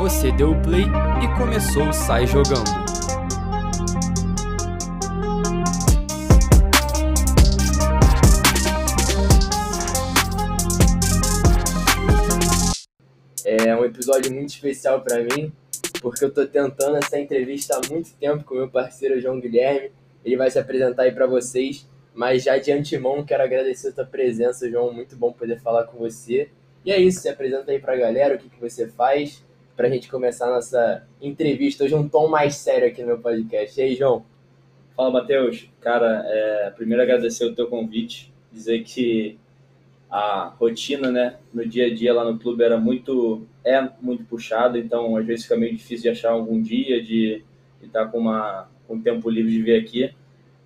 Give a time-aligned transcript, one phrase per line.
[0.00, 0.84] Você deu o play
[1.22, 2.70] e começou o Sai Jogando.
[13.44, 15.52] É um episódio muito especial para mim,
[16.00, 19.92] porque eu tô tentando essa entrevista há muito tempo com meu parceiro João Guilherme.
[20.24, 24.06] Ele vai se apresentar aí para vocês, mas já de antemão quero agradecer a tua
[24.06, 24.94] presença, João.
[24.94, 26.48] Muito bom poder falar com você.
[26.86, 29.44] E é isso, se apresenta aí pra galera, o que, que você faz,
[29.80, 31.84] pra gente começar a nossa entrevista.
[31.84, 33.80] Hoje um tom mais sério aqui no meu podcast.
[33.80, 34.26] E aí, João?
[34.94, 35.70] Fala, Matheus.
[35.80, 39.38] Cara, é, primeiro agradecer o teu convite, dizer que
[40.10, 44.78] a rotina, né, no dia a dia lá no clube era muito, é muito puxada,
[44.78, 47.42] então às vezes fica meio difícil de achar algum dia, de
[47.80, 50.14] estar com, uma, com tempo livre de vir aqui,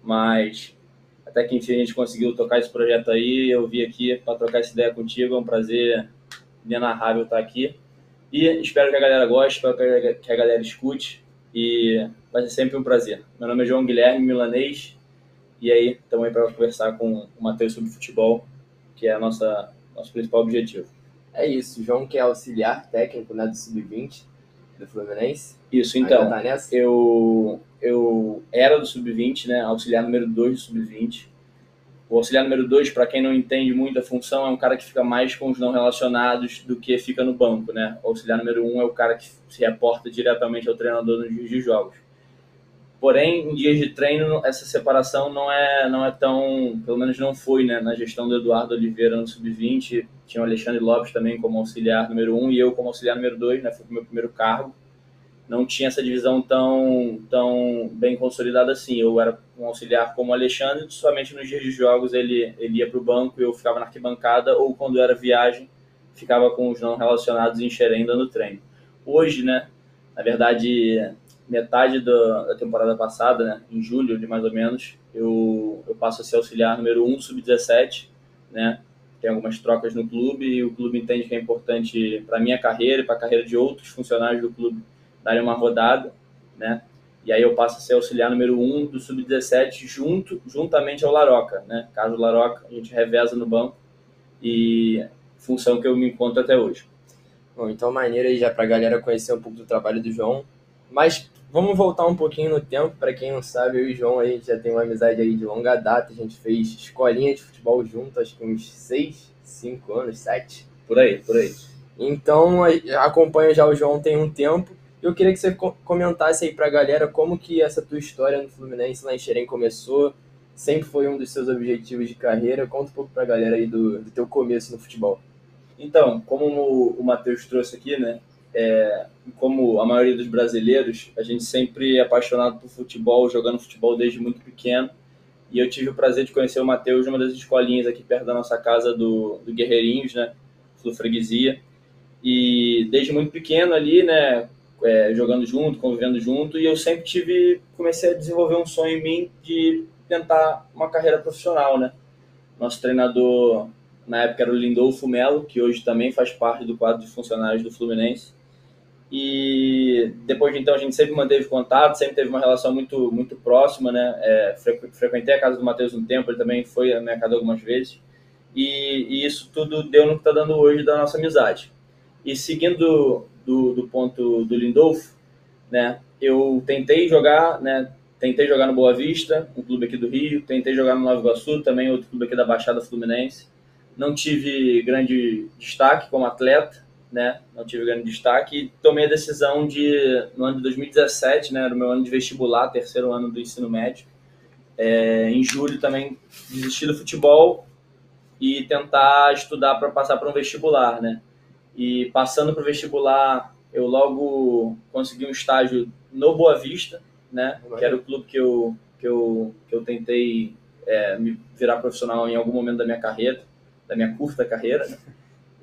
[0.02, 0.76] mas
[1.24, 4.58] até que enfim a gente conseguiu tocar esse projeto aí, eu vim aqui para trocar
[4.58, 6.08] essa ideia contigo, é um prazer
[6.66, 7.76] inenarrável estar aqui,
[8.34, 9.76] e espero que a galera goste, espero
[10.20, 11.22] que a galera escute,
[11.54, 13.22] e vai ser sempre um prazer.
[13.38, 14.98] Meu nome é João Guilherme Milanês,
[15.60, 18.44] e aí estamos aí para conversar com o Matheus sobre futebol,
[18.96, 20.88] que é a nossa nosso principal objetivo.
[21.32, 24.24] É isso, João que é auxiliar técnico né, do Sub-20
[24.80, 25.54] do Fluminense.
[25.70, 31.28] Isso, então, tá eu, eu era do Sub-20, né, auxiliar número 2 do Sub-20.
[32.08, 34.84] O auxiliar número 2, para quem não entende muito a função, é um cara que
[34.84, 37.98] fica mais com os não relacionados do que fica no banco, né?
[38.02, 41.34] O auxiliar número 1 um é o cara que se reporta diretamente ao treinador nos
[41.34, 41.96] dias de jogos.
[43.00, 47.34] Porém, em dias de treino, essa separação não é, não é tão, pelo menos não
[47.34, 47.80] foi, né?
[47.80, 52.36] Na gestão do Eduardo Oliveira no Sub-20, tinha o Alexandre Lopes também como auxiliar número
[52.36, 53.72] 1 um, e eu como auxiliar número 2, né?
[53.72, 54.74] Foi o meu primeiro cargo.
[55.48, 58.98] Não tinha essa divisão tão, tão bem consolidada assim.
[58.98, 62.98] Eu era um auxiliar como Alexandre, somente nos dias de jogos ele, ele ia para
[62.98, 65.68] o banco e eu ficava na arquibancada, ou quando era viagem,
[66.14, 68.60] ficava com os não relacionados em Xerém dando treino.
[69.04, 69.68] Hoje, né?
[70.16, 71.12] Na verdade,
[71.48, 76.22] metade do, da temporada passada, né, em julho de mais ou menos, eu, eu passo
[76.22, 78.08] a ser auxiliar número 1 sub-17,
[78.50, 78.80] né?
[79.20, 83.02] Tem algumas trocas no clube e o clube entende que é importante para minha carreira
[83.02, 84.82] e para a carreira de outros funcionários do clube
[85.24, 86.12] darem uma rodada,
[86.56, 86.82] né?
[87.24, 91.64] E aí eu passo a ser auxiliar número 1 do sub-17 junto juntamente ao Laroca,
[91.66, 91.88] né?
[91.94, 93.76] Caso Laroca, a gente reveza no banco
[94.42, 95.04] e
[95.38, 96.86] função que eu me encontro até hoje.
[97.56, 100.44] Bom, então maneira aí já para a galera conhecer um pouco do trabalho do João.
[100.90, 104.20] Mas vamos voltar um pouquinho no tempo, para quem não sabe, eu e o João
[104.20, 107.42] a gente já tem uma amizade aí de longa data, a gente fez escolinha de
[107.42, 110.66] futebol junto, acho que uns 6, 5 anos, 7.
[110.86, 111.54] Por aí, por aí.
[111.98, 112.64] Então,
[112.98, 114.72] acompanho já o João tem um tempo.
[115.04, 115.54] Eu queria que você
[115.84, 120.14] comentasse aí pra galera como que essa tua história no Fluminense lá em Xerém começou,
[120.54, 122.66] sempre foi um dos seus objetivos de carreira.
[122.66, 125.20] Conta um pouco pra galera aí do, do teu começo no futebol.
[125.78, 126.46] Então, como
[126.98, 128.18] o Matheus trouxe aqui, né,
[128.54, 129.04] é,
[129.36, 134.18] como a maioria dos brasileiros, a gente sempre é apaixonado por futebol, jogando futebol desde
[134.18, 134.88] muito pequeno.
[135.52, 138.32] E eu tive o prazer de conhecer o Matheus numa das escolinhas aqui perto da
[138.32, 140.32] nossa casa do, do Guerreirinhos, né?
[140.78, 141.60] Flu Freguesia.
[142.22, 144.48] E desde muito pequeno ali, né?
[144.82, 146.58] É, jogando junto, convivendo junto.
[146.58, 151.18] E eu sempre tive, comecei a desenvolver um sonho em mim de tentar uma carreira
[151.18, 151.92] profissional, né?
[152.58, 153.68] Nosso treinador
[154.06, 157.62] na época era o Lindolfo Melo, que hoje também faz parte do quadro de funcionários
[157.62, 158.32] do Fluminense.
[159.10, 163.36] E depois de então a gente sempre manteve contato, sempre teve uma relação muito muito
[163.36, 164.14] próxima, né?
[164.22, 164.56] É,
[164.92, 168.00] frequentei a casa do Matheus um tempo, ele também foi à minha casa algumas vezes.
[168.54, 171.72] E, e isso tudo deu no que está dando hoje da nossa amizade.
[172.24, 175.14] E seguindo do, do ponto do Lindolfo,
[175.70, 176.00] né?
[176.20, 177.92] Eu tentei jogar, né?
[178.18, 181.62] Tentei jogar no Boa Vista, um clube aqui do Rio, tentei jogar no Nova Iguaçu,
[181.62, 183.48] também outro clube aqui da Baixada Fluminense.
[183.96, 187.40] Não tive grande destaque como atleta, né?
[187.54, 191.64] Não tive grande destaque e tomei a decisão de, no ano de 2017, né?
[191.64, 194.06] Era o meu ano de vestibular, terceiro ano do ensino médio.
[194.76, 196.18] É, em julho também
[196.50, 197.66] desistir do futebol
[198.40, 201.20] e tentar estudar para passar para um vestibular, né?
[201.76, 207.02] E passando para o vestibular, eu logo consegui um estágio no Boa Vista,
[207.32, 207.60] né?
[207.78, 210.54] Que era o clube que eu que eu, que eu tentei
[210.86, 213.42] é, me virar profissional em algum momento da minha carreira,
[213.86, 214.88] da minha curta carreira.
[214.88, 214.96] Né?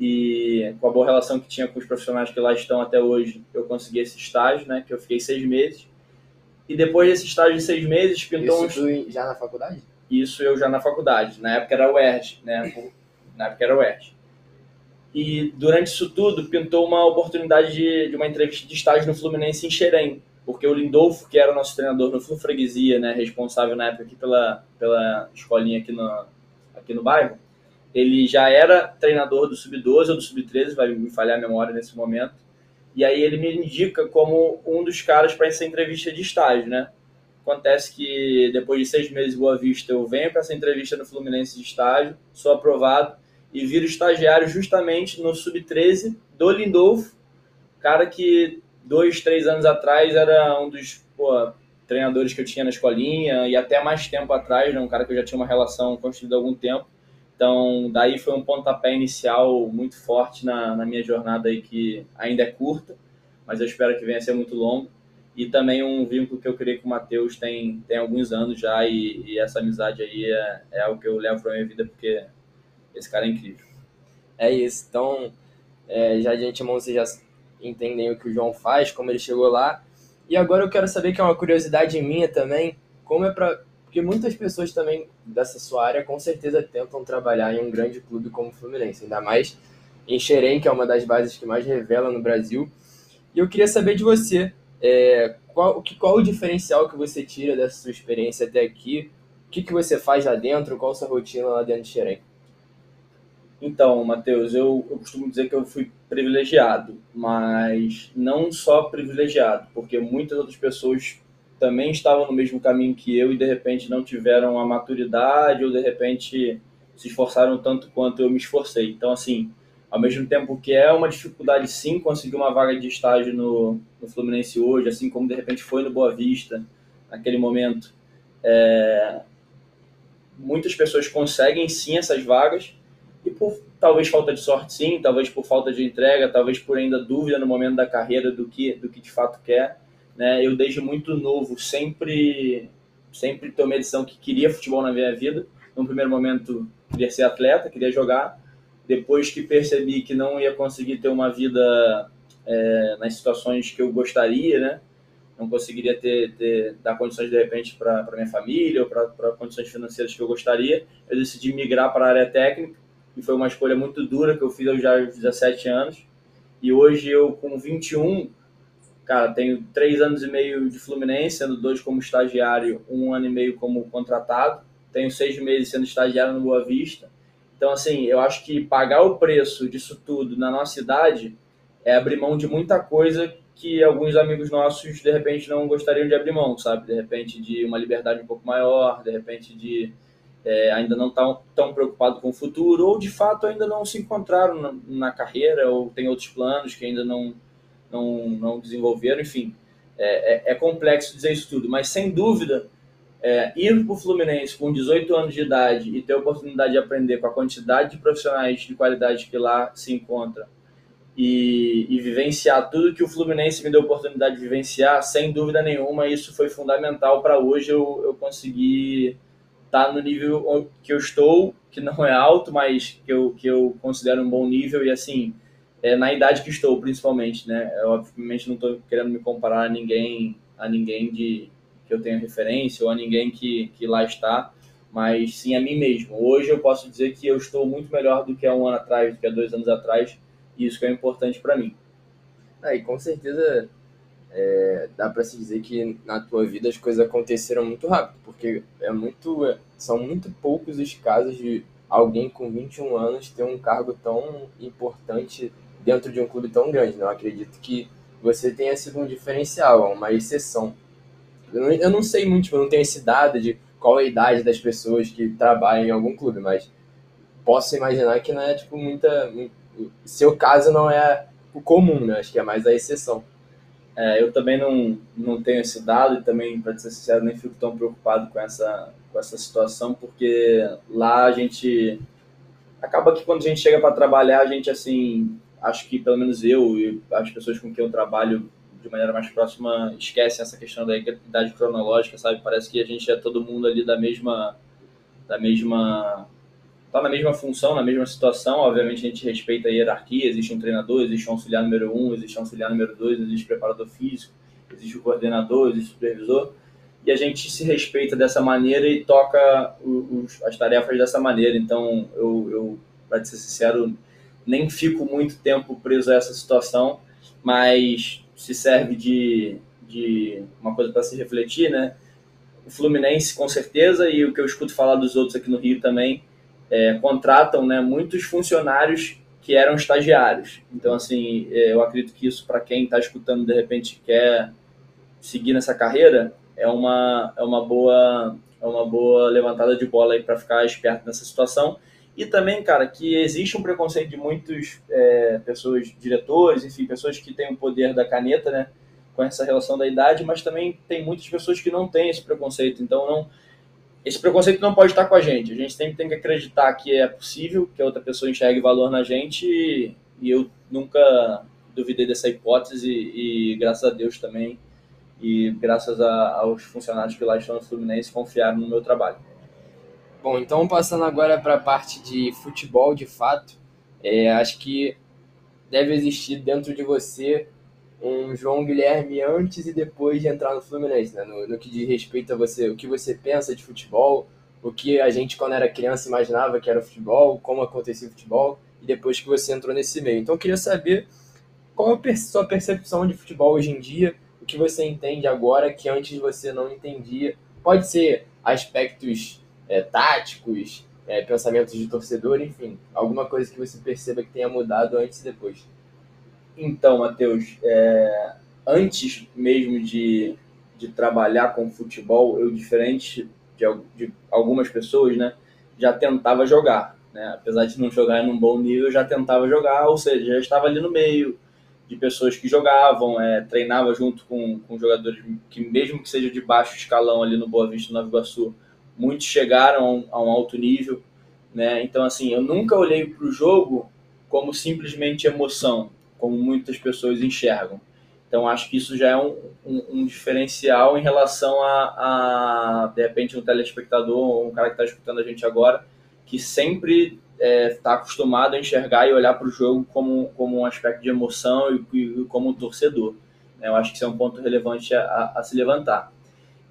[0.01, 3.45] e com a boa relação que tinha com os profissionais que lá estão até hoje,
[3.53, 4.83] eu consegui esse estágio, né?
[4.85, 5.87] Que eu fiquei seis meses.
[6.67, 9.13] E depois desse estágio de seis meses, pintou Isso uns...
[9.13, 9.83] já na faculdade?
[10.09, 11.39] Isso eu já na faculdade.
[11.39, 12.91] Na época era o UERJ, né?
[13.37, 14.15] Na época era o UERJ.
[15.13, 19.67] E durante isso tudo, pintou uma oportunidade de, de uma entrevista de estágio no Fluminense
[19.67, 20.21] em Xerém.
[20.45, 23.13] Porque o Lindolfo, que era o nosso treinador no Flu Freguesia, né?
[23.13, 26.25] Responsável na época aqui pela, pela escolinha aqui no,
[26.73, 27.37] aqui no bairro,
[27.93, 31.95] ele já era treinador do Sub-12 ou do Sub-13, vai me falhar a memória nesse
[31.95, 32.33] momento,
[32.95, 36.89] E aí ele me indica como um dos caras para essa entrevista de estágio, né?
[37.41, 41.57] Acontece que depois de seis meses Boa Vista eu venho para essa entrevista no Fluminense
[41.57, 43.15] de estágio, sou aprovado
[43.53, 47.15] e viro estagiário justamente no Sub-13 do Lindolfo,
[47.79, 51.51] cara que dois, três anos atrás era um dos pô,
[51.87, 55.11] treinadores que eu tinha na escolinha e até mais tempo atrás, né, um cara que
[55.11, 56.87] eu já tinha uma relação construída há algum tempo.
[57.35, 62.43] Então, daí foi um pontapé inicial muito forte na, na minha jornada aí, que ainda
[62.43, 62.95] é curta,
[63.47, 64.89] mas eu espero que venha a ser muito longo.
[65.35, 68.85] E também um vínculo que eu criei com o Matheus tem, tem alguns anos já,
[68.85, 72.23] e, e essa amizade aí é, é algo que eu levo para minha vida, porque
[72.95, 73.65] esse cara é incrível.
[74.37, 74.85] É isso.
[74.89, 75.31] Então,
[75.87, 77.03] é, já de antemão vocês já
[77.61, 79.83] entendem o que o João faz, como ele chegou lá.
[80.29, 83.61] E agora eu quero saber, que é uma curiosidade minha também, como é para
[83.91, 88.29] porque muitas pessoas também dessa sua área com certeza tentam trabalhar em um grande clube
[88.29, 89.57] como o Fluminense, ainda mais
[90.07, 92.71] em Xerém, que é uma das bases que mais revela no Brasil.
[93.35, 97.81] E eu queria saber de você, é, qual, qual o diferencial que você tira dessa
[97.81, 99.11] sua experiência até aqui?
[99.47, 100.77] O que, que você faz lá dentro?
[100.77, 102.21] Qual a sua rotina lá dentro de Xerém?
[103.61, 109.99] Então, Matheus, eu, eu costumo dizer que eu fui privilegiado, mas não só privilegiado, porque
[109.99, 111.21] muitas outras pessoas
[111.59, 115.71] também estavam no mesmo caminho que eu e de repente não tiveram a maturidade ou
[115.71, 116.59] de repente
[116.97, 118.89] se esforçaram tanto quanto eu me esforcei.
[118.89, 119.51] Então, assim,
[119.89, 124.07] ao mesmo tempo que é uma dificuldade sim conseguir uma vaga de estágio no, no
[124.07, 126.65] Fluminense hoje, assim como de repente foi no Boa Vista
[127.11, 127.93] naquele momento,
[128.43, 129.21] é,
[130.39, 132.73] muitas pessoas conseguem sim essas vagas
[133.25, 136.99] e por talvez falta de sorte sim, talvez por falta de entrega, talvez por ainda
[136.99, 139.81] dúvida no momento da carreira do que do que de fato quer
[140.15, 140.45] né?
[140.45, 142.69] Eu desde muito novo sempre
[143.11, 145.45] sempre tomei a decisão que queria futebol na minha vida.
[145.75, 148.39] No primeiro momento queria ser atleta, queria jogar.
[148.87, 152.09] Depois que percebi que não ia conseguir ter uma vida
[152.45, 154.81] é, nas situações que eu gostaria, né?
[155.39, 160.13] Não conseguiria ter, ter dar condições de repente para minha família ou para condições financeiras
[160.13, 160.85] que eu gostaria.
[161.09, 162.79] Eu decidi migrar para a área técnica
[163.15, 166.07] e foi uma escolha muito dura que eu fiz aos já 17 anos.
[166.61, 168.29] E hoje eu com 21
[169.11, 173.29] cara, tenho três anos e meio de Fluminense, sendo dois como estagiário, um ano e
[173.29, 174.61] meio como contratado.
[174.93, 177.09] Tenho seis meses sendo estagiário no Boa Vista.
[177.57, 181.37] Então, assim, eu acho que pagar o preço disso tudo na nossa idade
[181.83, 186.15] é abrir mão de muita coisa que alguns amigos nossos, de repente, não gostariam de
[186.15, 186.87] abrir mão, sabe?
[186.87, 189.93] De repente, de uma liberdade um pouco maior, de repente, de
[190.43, 193.85] é, ainda não estão tão, tão preocupado com o futuro, ou de fato ainda não
[193.85, 197.33] se encontraram na, na carreira, ou tem outros planos que ainda não
[197.91, 199.53] não, não desenvolveram, enfim.
[199.97, 202.67] É, é, é complexo dizer isso tudo, mas sem dúvida,
[203.21, 206.79] é, ir para o Fluminense com 18 anos de idade e ter a oportunidade de
[206.79, 210.47] aprender com a quantidade de profissionais de qualidade que lá se encontra
[211.15, 215.61] e, e, vivenciar tudo que o Fluminense me deu a oportunidade de vivenciar, sem dúvida
[215.61, 219.17] nenhuma, isso foi fundamental para hoje eu, eu conseguir
[219.71, 223.77] tá no nível que eu estou, que não é alto, mas que eu, que eu
[223.81, 225.33] considero um bom nível e assim
[225.81, 227.71] é, na idade que estou, principalmente, né?
[227.81, 231.49] Eu, obviamente não estou querendo me comparar a ninguém, a ninguém de
[231.87, 234.53] que eu tenha referência ou a ninguém que, que lá está,
[234.91, 236.15] mas sim a mim mesmo.
[236.21, 239.13] Hoje eu posso dizer que eu estou muito melhor do que há um ano atrás,
[239.13, 240.17] do que há dois anos atrás,
[240.57, 241.75] e isso que é importante para mim.
[242.63, 243.69] É, e com certeza
[244.33, 248.63] é, dá para se dizer que na tua vida as coisas aconteceram muito rápido, porque
[248.79, 253.57] é muito, é, são muito poucos os casos de alguém com 21 anos ter um
[253.57, 255.51] cargo tão importante
[255.83, 256.97] dentro de um clube tão grande.
[256.97, 257.89] Não acredito que
[258.21, 260.73] você tenha sido um diferencial, uma exceção.
[261.53, 264.03] Eu não, eu não sei muito, tipo, eu não tenho esse dado de qual é
[264.03, 266.71] a idade das pessoas que trabalham em algum clube, mas
[267.43, 269.33] posso imaginar que não é tipo muita.
[270.05, 272.19] Seu caso não é o comum, né?
[272.19, 273.23] Acho que é mais a exceção.
[273.95, 277.55] É, eu também não, não tenho esse dado e também, para ser sincero, nem fico
[277.59, 281.99] tão preocupado com essa, com essa situação, porque lá a gente.
[282.81, 286.43] Acaba que quando a gente chega para trabalhar, a gente, assim, acho que pelo menos
[286.43, 288.49] eu e as pessoas com quem eu trabalho
[288.81, 292.41] de maneira mais próxima esquecem essa questão da idade cronológica, sabe?
[292.43, 294.57] Parece que a gente é todo mundo ali da mesma
[295.27, 296.27] da mesma
[296.91, 298.59] tá na mesma função, na mesma situação.
[298.59, 302.37] Obviamente a gente respeita a hierarquia, existe um treinador, existe um auxiliar número um, existe
[302.37, 304.33] um auxiliar número dois, existe preparador físico,
[304.73, 306.53] existe o coordenador, existe o supervisor.
[307.05, 311.57] E a gente se respeita dessa maneira e toca os, as tarefas dessa maneira.
[311.57, 312.79] Então, eu, eu
[313.09, 313.97] para ser sincero,
[314.45, 317.01] nem fico muito tempo preso a essa situação,
[317.43, 319.57] mas se serve de,
[319.87, 321.95] de uma coisa para se refletir, né?
[322.65, 325.81] O Fluminense, com certeza, e o que eu escuto falar dos outros aqui no Rio
[325.81, 326.23] também,
[326.71, 330.61] é, contratam né, muitos funcionários que eram estagiários.
[330.73, 334.53] Então, assim, é, eu acredito que isso, para quem está escutando, de repente, quer
[335.19, 340.23] seguir nessa carreira, é uma, é uma, boa, é uma boa levantada de bola aí
[340.23, 341.77] para ficar esperto nessa situação.
[342.15, 347.33] E também, cara, que existe um preconceito de muitas é, pessoas, diretores, enfim, pessoas que
[347.33, 348.67] têm o poder da caneta, né?
[349.15, 352.83] Com essa relação da idade, mas também tem muitas pessoas que não têm esse preconceito.
[352.83, 353.29] Então, não,
[354.03, 355.53] esse preconceito não pode estar com a gente.
[355.53, 358.89] A gente sempre tem que acreditar que é possível, que a outra pessoa enxergue valor
[358.89, 359.45] na gente.
[359.45, 364.59] E, e eu nunca duvidei dessa hipótese e, graças a Deus também,
[365.21, 369.17] e graças a, aos funcionários que lá estão no Fluminense, confiaram no meu trabalho.
[370.21, 373.53] Bom, então passando agora para a parte de futebol de fato,
[374.03, 374.95] é, acho que
[375.69, 377.47] deve existir dentro de você
[378.01, 381.23] um João Guilherme antes e depois de entrar no Fluminense, né?
[381.23, 384.27] no, no que diz respeito a você, o que você pensa de futebol,
[384.63, 388.59] o que a gente quando era criança imaginava que era futebol, como acontecia o futebol,
[388.81, 390.19] e depois que você entrou nesse meio.
[390.19, 391.07] Então eu queria saber
[391.75, 395.71] qual é a sua percepção de futebol hoje em dia, o que você entende agora
[395.71, 397.35] que antes você não entendia.
[397.63, 399.39] Pode ser aspectos
[399.69, 404.97] é, táticos, é, pensamentos de torcedor, enfim, alguma coisa que você perceba que tenha mudado
[404.97, 405.65] antes e depois.
[406.61, 408.33] Então, Matheus, é,
[408.67, 410.35] antes mesmo de,
[410.77, 413.27] de trabalhar com futebol, eu, diferente
[413.57, 413.65] de,
[413.95, 415.33] de algumas pessoas, né,
[415.77, 416.95] já tentava jogar.
[417.11, 417.31] Né?
[417.33, 420.39] Apesar de não jogar em um bom nível, eu já tentava jogar, ou seja, já
[420.39, 421.39] estava ali no meio
[421.87, 426.39] de pessoas que jogavam, é, treinava junto com, com jogadores que, mesmo que seja de
[426.39, 428.53] baixo escalão ali no Boa Vista, no Nova Iguaçu,
[428.95, 431.01] muitos chegaram a um alto nível.
[431.53, 431.83] Né?
[431.83, 433.91] Então, assim, eu nunca olhei para o jogo
[434.29, 435.89] como simplesmente emoção
[436.21, 437.81] como muitas pessoas enxergam.
[438.27, 439.35] Então, acho que isso já é um,
[439.65, 444.85] um, um diferencial em relação a, a, de repente, um telespectador, um cara que está
[444.85, 445.83] escutando a gente agora,
[446.25, 450.59] que sempre está é, tá acostumado a enxergar e olhar para o jogo como, como
[450.59, 453.15] um aspecto de emoção e, e como um torcedor.
[453.59, 453.67] Né?
[453.67, 456.13] Eu acho que isso é um ponto relevante a, a, se levantar.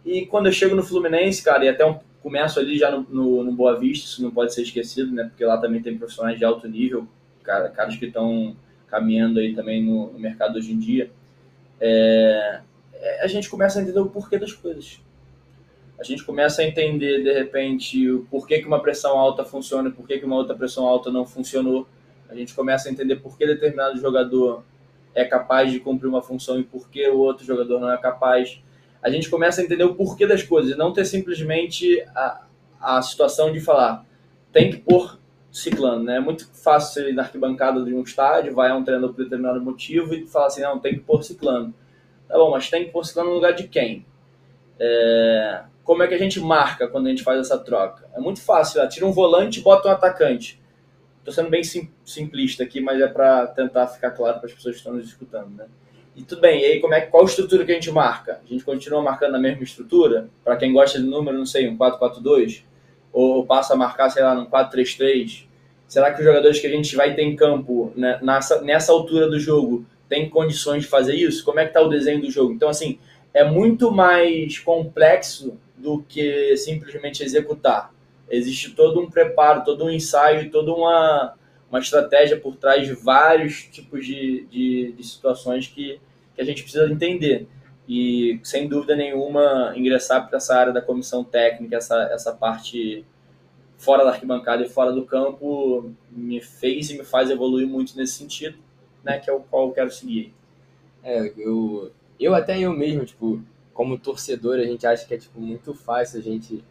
[0.02, 3.44] E quando eu chego no Fluminense, cara, e até um, começo ali já no, no,
[3.44, 5.24] no Boa Vista, isso não pode ser esquecido, né?
[5.24, 7.06] Porque lá também tem profissionais de alto nível,
[7.42, 8.56] cara, caras que estão
[8.90, 11.10] caminhando aí também no, no mercado hoje em dia,
[11.80, 12.60] é,
[12.94, 15.00] é, a gente começa a entender o porquê das coisas.
[15.98, 19.92] A gente começa a entender, de repente, o porquê que uma pressão alta funciona e
[19.92, 21.86] porquê que uma outra pressão alta não funcionou.
[22.28, 24.64] A gente começa a entender por que determinado jogador
[25.14, 28.62] é capaz de cumprir uma função e por que o outro jogador não é capaz.
[29.02, 32.46] A gente começa a entender o porquê das coisas, não ter simplesmente a,
[32.80, 34.06] a situação de falar
[34.52, 35.19] tem que pôr
[35.50, 36.16] ciclano, né?
[36.16, 39.60] É muito fácil ir na arquibancada de um estádio, vai a um treinador por determinado
[39.60, 41.74] motivo e falar assim, não, tem que pôr ciclano.
[42.28, 44.06] Tá bom, mas tem que pôr ciclano no lugar de quem?
[44.78, 45.62] É...
[45.82, 48.08] Como é que a gente marca quando a gente faz essa troca?
[48.14, 50.60] É muito fácil, tira um volante e bota um atacante.
[51.18, 54.76] Estou sendo bem sim, simplista aqui, mas é para tentar ficar claro para as pessoas
[54.76, 55.66] que estão nos escutando, né?
[56.14, 58.40] E tudo bem, e aí como é, qual estrutura que a gente marca?
[58.44, 60.28] A gente continua marcando a mesma estrutura?
[60.44, 62.62] Para quem gosta de número, não sei, um 4-4-2?
[63.12, 65.44] Ou passa a marcar, sei lá, no 4-3-3?
[65.86, 69.28] Será que os jogadores que a gente vai ter em campo né, nessa, nessa altura
[69.28, 71.44] do jogo têm condições de fazer isso?
[71.44, 72.52] Como é que está o desenho do jogo?
[72.52, 72.98] Então, assim,
[73.34, 77.92] é muito mais complexo do que simplesmente executar.
[78.30, 81.34] Existe todo um preparo, todo um ensaio, toda uma,
[81.68, 85.98] uma estratégia por trás de vários tipos de, de, de situações que,
[86.34, 87.48] que a gente precisa entender
[87.90, 93.04] e sem dúvida nenhuma ingressar para essa área da comissão técnica, essa, essa parte
[93.76, 98.12] fora da arquibancada e fora do campo me fez e me faz evoluir muito nesse
[98.12, 98.56] sentido,
[99.02, 100.32] né, que é o qual eu quero seguir.
[101.02, 103.42] É, eu, eu até eu mesmo, tipo,
[103.74, 106.62] como torcedor, a gente acha que é tipo muito fácil a gente,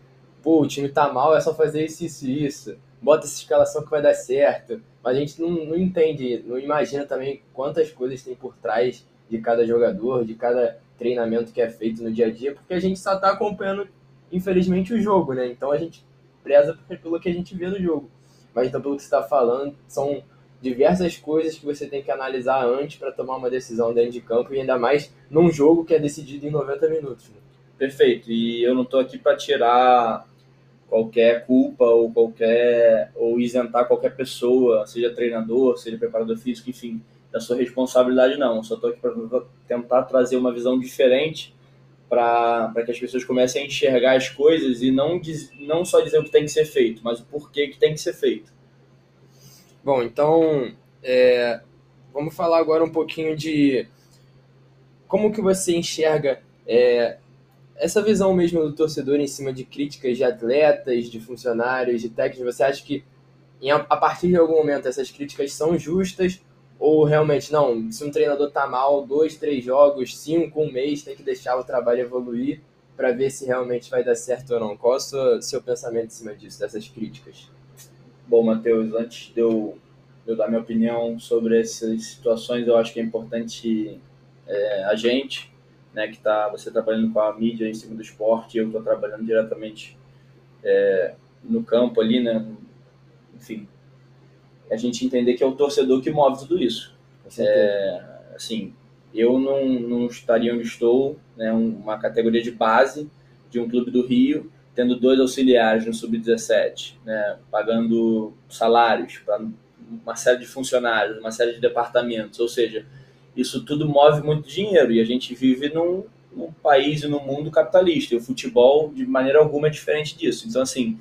[0.42, 3.92] pô, o time tá mal, é só fazer isso, isso, isso, bota essa escalação que
[3.92, 8.36] vai dar certo, mas a gente não, não entende, não imagina também quantas coisas tem
[8.36, 12.54] por trás de cada jogador, de cada treinamento que é feito no dia a dia,
[12.54, 13.88] porque a gente só está acompanhando,
[14.32, 15.48] infelizmente, o jogo, né?
[15.48, 16.06] Então a gente
[16.44, 18.10] preza pelo que a gente vê no jogo.
[18.54, 20.22] Mas então, pelo que você está falando, são
[20.62, 24.54] diversas coisas que você tem que analisar antes para tomar uma decisão dentro de campo,
[24.54, 27.30] e ainda mais num jogo que é decidido em 90 minutos.
[27.30, 27.38] Né?
[27.78, 30.28] Perfeito, e eu não estou aqui para tirar
[30.90, 37.40] qualquer culpa ou qualquer ou isentar qualquer pessoa, seja treinador, seja preparador físico, enfim da
[37.40, 38.64] sua responsabilidade, não.
[38.64, 39.14] Só estou aqui para
[39.68, 41.56] tentar trazer uma visão diferente
[42.10, 46.20] para que as pessoas comecem a enxergar as coisas e não, diz, não só dizer
[46.20, 48.52] o que tem que ser feito, mas o porquê que tem que ser feito.
[49.84, 51.62] Bom, então é,
[52.12, 53.88] vamos falar agora um pouquinho de
[55.08, 57.18] como que você enxerga é,
[57.76, 62.56] essa visão mesmo do torcedor em cima de críticas de atletas, de funcionários, de técnicos.
[62.56, 63.04] Você acha que
[63.62, 66.42] em, a partir de algum momento essas críticas são justas
[66.80, 71.16] ou realmente não, se um treinador tá mal, dois, três jogos, cinco, um mês, tem
[71.16, 72.62] que deixar o trabalho evoluir
[72.96, 74.78] para ver se realmente vai dar certo ou não.
[74.78, 77.50] Qual é o seu, seu pensamento em cima disso, dessas críticas?
[78.26, 79.78] Bom, Matheus, antes de eu,
[80.26, 84.00] de eu dar minha opinião sobre essas situações, eu acho que é importante
[84.48, 85.52] é, a gente,
[85.94, 89.26] né, que está você trabalhando com a mídia em cima do esporte, eu estou trabalhando
[89.26, 89.98] diretamente
[90.64, 92.46] é, no campo ali, né,
[93.36, 93.68] enfim,
[94.72, 96.94] a gente entender que é o torcedor que move tudo isso.
[97.38, 98.02] É,
[98.36, 98.74] assim,
[99.14, 103.10] eu não, não estaria onde estou, né, uma categoria de base
[103.50, 109.42] de um clube do Rio, tendo dois auxiliares no sub-17, né, pagando salários para
[110.04, 112.86] uma série de funcionários, uma série de departamentos, ou seja,
[113.36, 117.50] isso tudo move muito dinheiro e a gente vive num, num país e num mundo
[117.50, 118.14] capitalista.
[118.14, 120.48] E o futebol, de maneira alguma, é diferente disso.
[120.48, 121.00] Então, assim,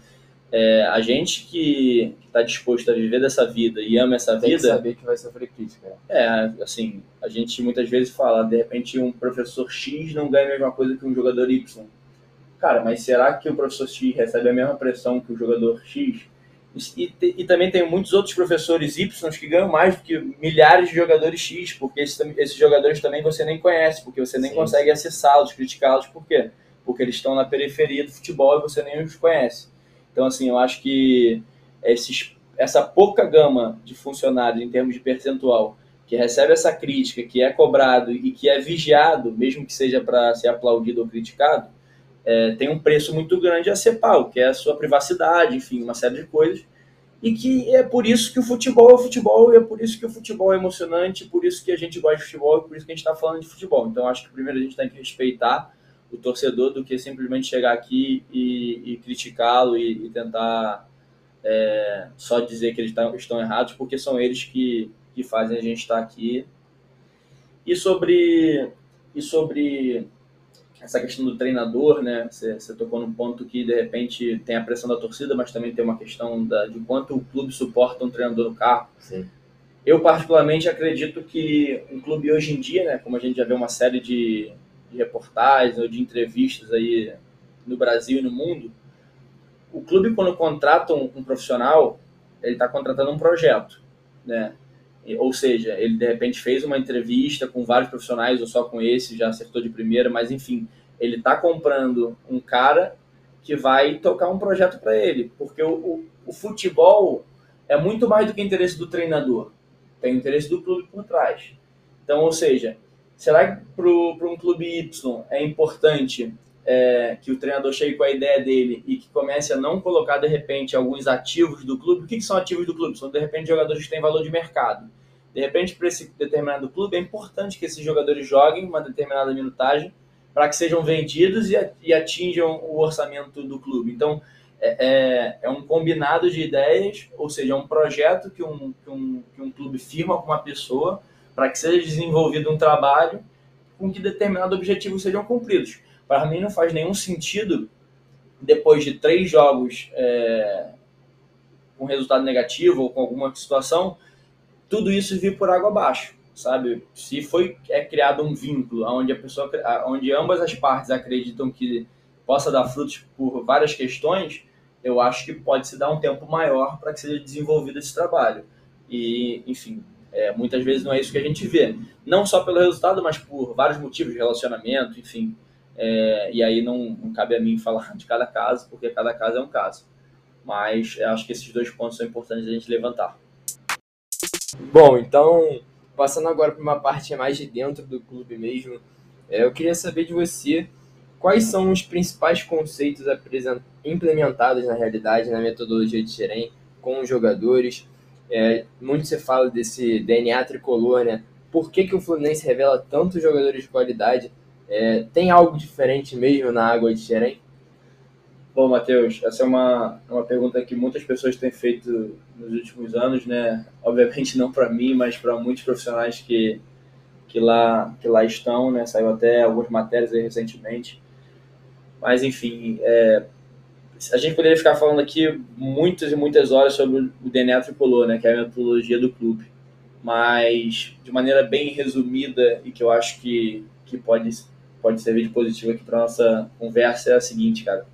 [0.50, 4.62] é, a gente que está disposto a viver dessa vida e ama essa Tem vida.
[4.62, 5.92] Que saber que vai sofrer crítica.
[6.08, 10.50] É, assim, a gente muitas vezes fala, de repente um professor X não ganha a
[10.50, 11.86] mesma coisa que um jogador Y.
[12.58, 16.22] Cara, mas será que o professor X recebe a mesma pressão que o jogador X?
[16.96, 20.94] E, e, também tem muitos outros professores Y que ganham mais do que milhares de
[20.94, 24.56] jogadores X, porque esses, esses jogadores também você nem conhece, porque você nem Sim.
[24.56, 26.50] consegue acessá-los, criticá-los, por quê?
[26.84, 29.68] Porque eles estão na periferia do futebol e você nem os conhece.
[30.18, 31.40] Então, assim, eu acho que
[31.80, 37.40] esses, essa pouca gama de funcionários em termos de percentual que recebe essa crítica, que
[37.40, 41.68] é cobrado e que é vigiado, mesmo que seja para ser aplaudido ou criticado,
[42.24, 45.84] é, tem um preço muito grande a ser pago, que é a sua privacidade, enfim,
[45.84, 46.66] uma série de coisas.
[47.22, 50.00] E que é por isso que o futebol é o futebol, e é por isso
[50.00, 52.76] que o futebol é emocionante, por isso que a gente gosta de futebol, e por
[52.76, 53.86] isso que a gente está falando de futebol.
[53.86, 55.77] Então, acho que primeiro a gente tem que respeitar
[56.12, 60.88] o torcedor do que simplesmente chegar aqui e, e criticá-lo e, e, tentar
[61.44, 65.62] é, só dizer que eles tá, estão errados, porque são eles que, que fazem a
[65.62, 66.46] gente estar aqui.
[67.66, 68.70] E sobre,
[69.14, 70.08] e sobre
[70.80, 72.28] essa questão do treinador, né?
[72.30, 75.74] Você, você tocou num ponto que de repente tem a pressão da torcida, mas também
[75.74, 78.88] tem uma questão da, de quanto o clube suporta um treinador no carro.
[78.98, 79.28] Sim.
[79.84, 83.54] Eu, particularmente, acredito que um clube hoje em dia, né, como a gente já vê
[83.54, 84.52] uma série de,
[84.90, 87.14] de reportagens ou de entrevistas aí
[87.66, 88.70] no Brasil e no mundo,
[89.72, 92.00] o clube quando contrata um, um profissional,
[92.42, 93.82] ele está contratando um projeto,
[94.24, 94.54] né?
[95.18, 99.16] Ou seja, ele de repente fez uma entrevista com vários profissionais ou só com esse,
[99.16, 100.68] já acertou de primeira, mas enfim,
[101.00, 102.96] ele está comprando um cara
[103.42, 107.24] que vai tocar um projeto para ele, porque o, o, o, futebol
[107.66, 109.50] é muito mais do que interesse do treinador,
[110.00, 111.54] tem o interesse do clube por trás.
[112.04, 112.76] Então, ou seja,
[113.18, 116.32] Será que para um clube Y é importante
[116.64, 120.18] é, que o treinador chegue com a ideia dele e que comece a não colocar,
[120.18, 122.04] de repente, alguns ativos do clube?
[122.04, 122.96] O que, que são ativos do clube?
[122.96, 124.88] São, de repente, jogadores que têm valor de mercado.
[125.34, 129.92] De repente, para esse determinado clube, é importante que esses jogadores joguem uma determinada minutagem
[130.32, 133.90] para que sejam vendidos e atinjam o orçamento do clube.
[133.90, 134.22] Então,
[134.60, 138.90] é, é, é, um combinado de ideias, ou seja, é um projeto que um, que
[138.90, 141.02] um, que um clube firma com uma pessoa
[141.38, 143.24] para que seja desenvolvido um trabalho
[143.78, 145.78] com que determinados objetivos sejam cumpridos.
[146.08, 147.70] Para mim não faz nenhum sentido,
[148.40, 150.70] depois de três jogos é,
[151.78, 153.96] com resultado negativo ou com alguma situação,
[154.68, 156.84] tudo isso vir por água abaixo, sabe?
[156.92, 159.48] Se foi é criado um vínculo onde a pessoa,
[159.86, 161.86] onde ambas as partes acreditam que
[162.26, 164.42] possa dar frutos por várias questões,
[164.82, 168.44] eu acho que pode se dar um tempo maior para que seja desenvolvido esse trabalho.
[168.90, 171.76] E, enfim, é, muitas vezes não é isso que a gente vê.
[172.04, 175.36] Não só pelo resultado, mas por vários motivos relacionamento, enfim.
[175.76, 179.38] É, e aí não, não, cabe a mim falar de cada caso, porque cada caso
[179.38, 179.86] é um caso.
[180.44, 183.18] Mas acho que esses dois pontos são importantes a gente levantar.
[184.72, 185.60] Bom, então,
[185.96, 188.80] passando agora para uma parte mais de dentro do clube mesmo,
[189.28, 190.68] é, eu queria saber de você
[191.18, 193.04] quais são os principais conceitos
[193.84, 197.86] implementados na realidade, na metodologia de Xerém, com os jogadores,
[198.30, 201.22] é, muito se fala desse DNA tricolor, né?
[201.50, 204.30] Por que, que o Fluminense revela tantos jogadores de qualidade?
[204.68, 207.40] É, tem algo diferente mesmo na água de Xerém?
[208.54, 213.24] Bom, Matheus, essa é uma, uma pergunta que muitas pessoas têm feito nos últimos anos,
[213.24, 213.64] né?
[213.82, 216.60] Obviamente não para mim, mas para muitos profissionais que,
[217.28, 218.84] que, lá, que lá estão, né?
[218.84, 221.00] Saiu até algumas matérias recentemente.
[222.00, 223.26] Mas, enfim, é,
[224.12, 228.18] a gente poderia ficar falando aqui muitas e muitas horas sobre o DNA tricolor, né,
[228.18, 229.46] que é a metodologia do clube.
[230.02, 234.30] Mas, de maneira bem resumida e que eu acho que, que pode,
[234.80, 237.84] pode servir de positivo aqui para nossa conversa, é a seguinte, cara.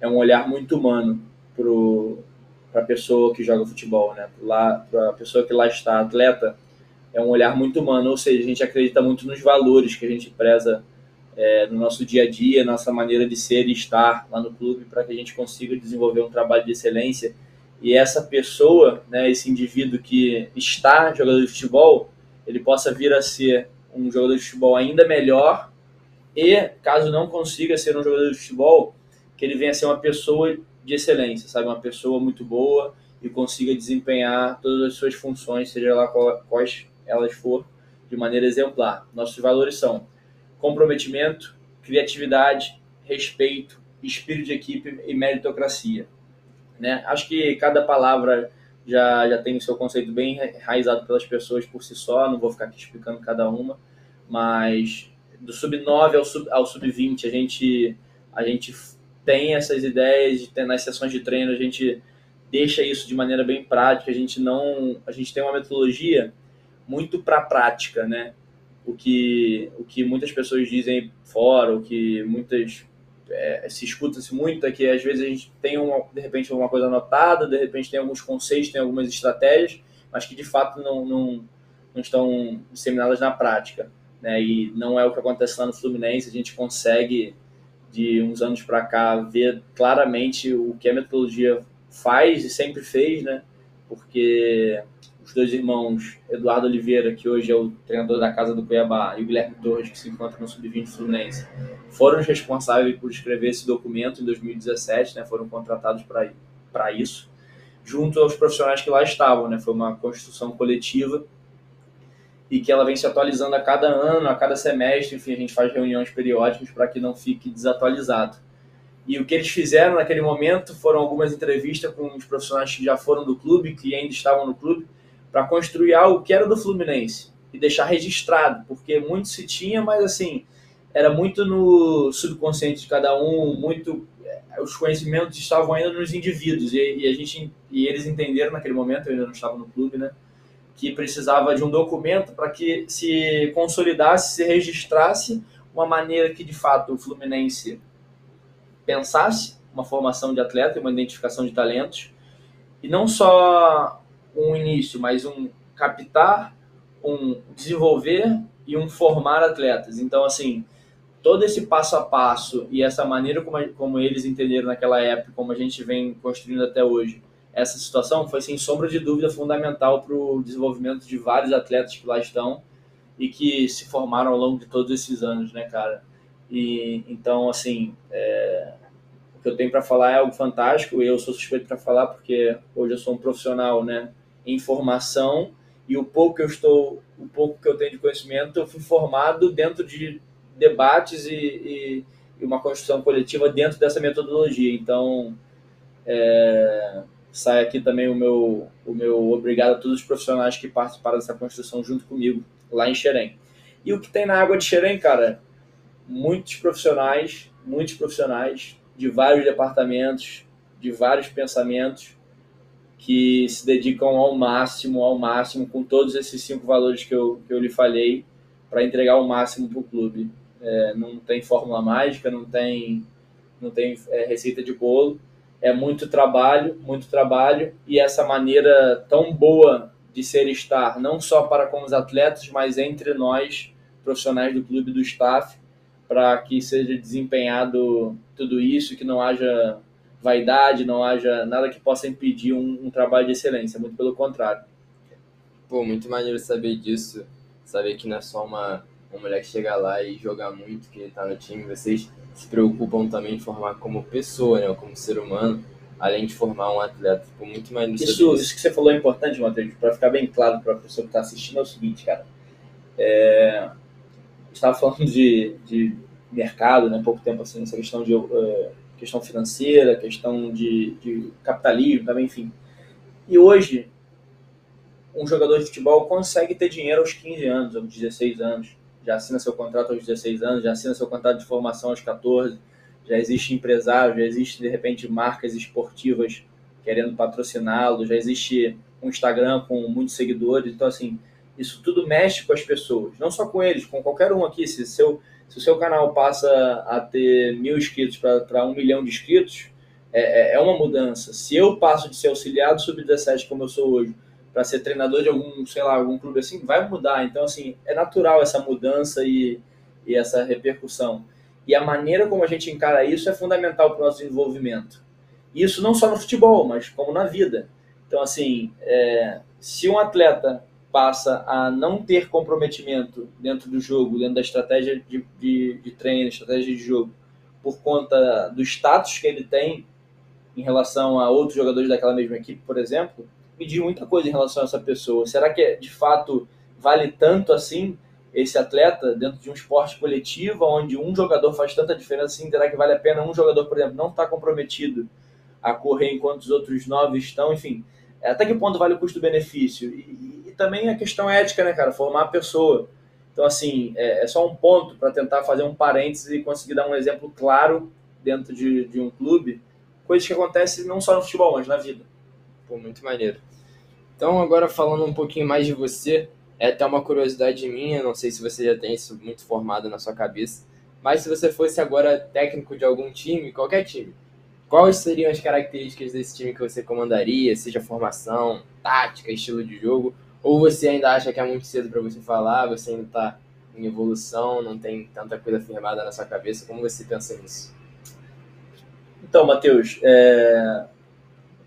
[0.00, 1.22] É um olhar muito humano
[2.74, 4.28] a pessoa que joga futebol, né?
[4.90, 6.56] Para a pessoa que lá está, atleta,
[7.12, 10.08] é um olhar muito humano, ou seja, a gente acredita muito nos valores que a
[10.08, 10.84] gente preza
[11.36, 14.86] é, no nosso dia a dia, nossa maneira de ser e estar lá no clube,
[14.86, 17.34] para que a gente consiga desenvolver um trabalho de excelência.
[17.82, 22.10] E essa pessoa, né, esse indivíduo que está jogador de futebol,
[22.46, 25.70] ele possa vir a ser um jogador de futebol ainda melhor
[26.34, 28.94] e, caso não consiga ser um jogador de futebol,
[29.36, 31.66] que ele venha a ser uma pessoa de excelência, sabe?
[31.66, 36.08] Uma pessoa muito boa e consiga desempenhar todas as suas funções, seja lá
[36.48, 37.66] quais elas for,
[38.08, 39.06] de maneira exemplar.
[39.14, 40.06] Nossos valores são
[40.58, 46.06] comprometimento, criatividade, respeito, espírito de equipe e meritocracia.
[46.78, 47.02] Né?
[47.06, 48.50] Acho que cada palavra
[48.86, 52.52] já, já tem o seu conceito bem enraizado pelas pessoas por si só, não vou
[52.52, 53.78] ficar aqui explicando cada uma,
[54.28, 57.96] mas do sub-9 ao sub-20 ao sub a gente,
[58.32, 58.74] a gente
[59.24, 62.02] tem essas ideias, nas sessões de treino a gente
[62.50, 66.32] deixa isso de maneira bem prática, a gente não, a gente tem uma metodologia
[66.86, 68.34] muito para prática, né?
[68.86, 72.86] O que, o que muitas pessoas dizem fora, o que muitas
[73.28, 76.68] é, se escuta-se muito é que às vezes a gente tem uma, de repente uma
[76.68, 79.80] coisa anotada, de repente tem alguns conceitos, tem algumas estratégias,
[80.12, 81.44] mas que de fato não, não,
[81.94, 83.90] não estão disseminadas na prática.
[84.22, 84.40] Né?
[84.40, 87.34] E não é o que acontece lá no Fluminense, a gente consegue
[87.90, 93.22] de uns anos para cá ver claramente o que a metodologia faz e sempre fez,
[93.22, 93.42] né?
[93.88, 94.82] Porque
[95.26, 99.22] os dois irmãos, Eduardo Oliveira, que hoje é o treinador da Casa do Cuiabá, e
[99.24, 101.44] o Guilherme Torres, que se encontra no Sub-20 Fluminense,
[101.90, 105.24] foram os responsáveis por escrever esse documento em 2017, né?
[105.24, 106.04] Foram contratados
[106.72, 107.28] para isso,
[107.84, 109.58] junto aos profissionais que lá estavam, né?
[109.58, 111.24] Foi uma construção coletiva
[112.48, 115.52] e que ela vem se atualizando a cada ano, a cada semestre, enfim, a gente
[115.52, 118.36] faz reuniões periódicas para que não fique desatualizado.
[119.08, 122.96] E o que eles fizeram naquele momento foram algumas entrevistas com os profissionais que já
[122.96, 124.86] foram do clube, que ainda estavam no clube,
[125.36, 130.02] para construir algo que era do Fluminense e deixar registrado, porque muito se tinha, mas
[130.02, 130.46] assim,
[130.94, 136.72] era muito no subconsciente de cada um, muito eh, os conhecimentos estavam ainda nos indivíduos
[136.72, 139.98] e, e a gente e eles entenderam naquele momento, eu ainda não estava no clube,
[139.98, 140.10] né?
[140.74, 145.44] que precisava de um documento para que se consolidasse, se registrasse
[145.74, 147.78] uma maneira que de fato o Fluminense
[148.86, 152.10] pensasse uma formação de atleta, uma identificação de talentos,
[152.82, 154.00] e não só
[154.36, 156.54] um início, mas um captar,
[157.02, 159.98] um desenvolver e um formar atletas.
[159.98, 160.64] Então, assim,
[161.22, 165.52] todo esse passo a passo e essa maneira como, como eles entenderam naquela época, como
[165.52, 167.22] a gente vem construindo até hoje,
[167.52, 172.06] essa situação foi, sem sombra de dúvida, fundamental para o desenvolvimento de vários atletas que
[172.06, 172.62] lá estão
[173.18, 176.04] e que se formaram ao longo de todos esses anos, né, cara?
[176.50, 178.74] E então, assim, é,
[179.36, 181.02] o que eu tenho para falar é algo fantástico.
[181.02, 184.10] Eu sou suspeito para falar porque hoje eu sou um profissional, né,
[184.46, 185.50] em formação
[185.88, 188.80] e o pouco que eu estou, o pouco que eu tenho de conhecimento, eu fui
[188.80, 190.20] formado dentro de
[190.56, 192.04] debates e, e,
[192.40, 194.72] e uma construção coletiva dentro dessa metodologia.
[194.72, 195.36] Então,
[196.04, 201.18] é, sai aqui também o meu, o meu obrigado a todos os profissionais que participaram
[201.18, 203.36] dessa construção junto comigo lá em Xerém.
[203.84, 205.40] E o que tem na água de Xerém, cara?
[206.08, 210.44] Muitos profissionais, muitos profissionais de vários departamentos,
[210.80, 212.16] de vários pensamentos,
[212.98, 217.52] que se dedicam ao máximo, ao máximo, com todos esses cinco valores que eu, que
[217.52, 218.24] eu lhe falei,
[218.70, 220.30] para entregar o máximo para o clube.
[220.60, 223.04] É, não tem fórmula mágica, não tem,
[223.60, 225.20] não tem é, receita de bolo,
[225.60, 231.42] é muito trabalho, muito trabalho, e essa maneira tão boa de ser estar, não só
[231.42, 235.58] para com os atletas, mas entre nós, profissionais do clube do staff,
[236.08, 239.78] para que seja desempenhado tudo isso, que não haja
[240.26, 244.64] vaidade, não haja nada que possa impedir um, um trabalho de excelência, muito pelo contrário.
[245.68, 247.24] Pô, muito maneiro saber disso,
[247.64, 251.02] saber que não é só uma, uma mulher que chega lá e joga muito, que
[251.02, 255.64] está no time, vocês se preocupam também em formar como pessoa, né, como ser humano,
[255.96, 257.24] além de formar um atleta.
[257.24, 260.60] Ficou muito mais isso, isso que você falou é importante, Matheus, para ficar bem claro
[260.60, 262.26] para a pessoa que está assistindo, é o seguinte, cara.
[262.98, 263.70] É,
[264.52, 265.94] estava falando de, de
[266.32, 272.06] mercado, né, pouco tempo assim, essa questão de uh, questão financeira, questão de, de capitalismo,
[272.06, 272.52] também, enfim.
[273.28, 273.88] E hoje,
[275.14, 278.76] um jogador de futebol consegue ter dinheiro aos 15 anos, aos 16 anos.
[279.04, 282.58] Já assina seu contrato aos 16 anos, já assina seu contrato de formação aos 14,
[283.08, 286.42] já existe empresário, já existe de repente marcas esportivas
[286.84, 291.18] querendo patrociná-lo, já existe um Instagram com muitos seguidores, então assim,
[291.58, 294.84] isso tudo mexe com as pessoas, não só com eles, com qualquer um aqui, se,
[294.86, 299.70] seu, se o seu canal passa a ter mil inscritos para um milhão de inscritos,
[300.12, 301.32] é, é, é uma mudança.
[301.32, 304.14] Se eu passo de ser auxiliado sub-17 como eu sou hoje,
[304.52, 307.24] para ser treinador de algum, sei lá, algum clube assim, vai mudar.
[307.24, 309.60] Então, assim, é natural essa mudança e,
[310.06, 311.26] e essa repercussão.
[311.66, 315.04] E a maneira como a gente encara isso é fundamental para o nosso desenvolvimento.
[315.54, 317.68] Isso não só no futebol, mas como na vida.
[318.06, 320.64] Então, assim, é, se um atleta
[320.96, 326.30] passa a não ter comprometimento dentro do jogo, dentro da estratégia de, de, de treino,
[326.30, 327.12] estratégia de jogo,
[327.62, 329.84] por conta do status que ele tem
[330.56, 333.28] em relação a outros jogadores daquela mesma equipe, por exemplo,
[333.60, 335.26] me diz muita coisa em relação a essa pessoa.
[335.26, 337.98] Será que de fato vale tanto assim
[338.32, 342.48] esse atleta dentro de um esporte coletivo, onde um jogador faz tanta diferença assim?
[342.48, 345.06] Será que vale a pena um jogador, por exemplo, não estar tá comprometido
[345.62, 347.52] a correr enquanto os outros nove estão?
[347.52, 347.84] Enfim,
[348.22, 349.90] até que ponto vale o custo-benefício?
[349.90, 351.92] E, também a questão ética, né, cara?
[351.92, 352.88] Formar a pessoa.
[353.32, 356.88] Então, assim, é, é só um ponto para tentar fazer um parênteses e conseguir dar
[356.88, 357.92] um exemplo claro
[358.22, 359.60] dentro de, de um clube
[360.06, 362.04] coisas que acontecem não só no futebol, mas na vida.
[362.66, 363.38] Pô, muito maneiro.
[364.16, 368.30] Então, agora falando um pouquinho mais de você, é até uma curiosidade minha, não sei
[368.30, 370.64] se você já tem isso muito formado na sua cabeça,
[371.02, 374.14] mas se você fosse agora técnico de algum time, qualquer time,
[374.68, 380.14] quais seriam as características desse time que você comandaria, seja formação, tática, estilo de jogo,
[380.46, 383.36] ou você ainda acha que é muito cedo para você falar, você ainda está
[383.76, 387.74] em evolução, não tem tanta coisa firmada na sua cabeça, como você pensa nisso?
[389.24, 390.84] Então, Matheus, é...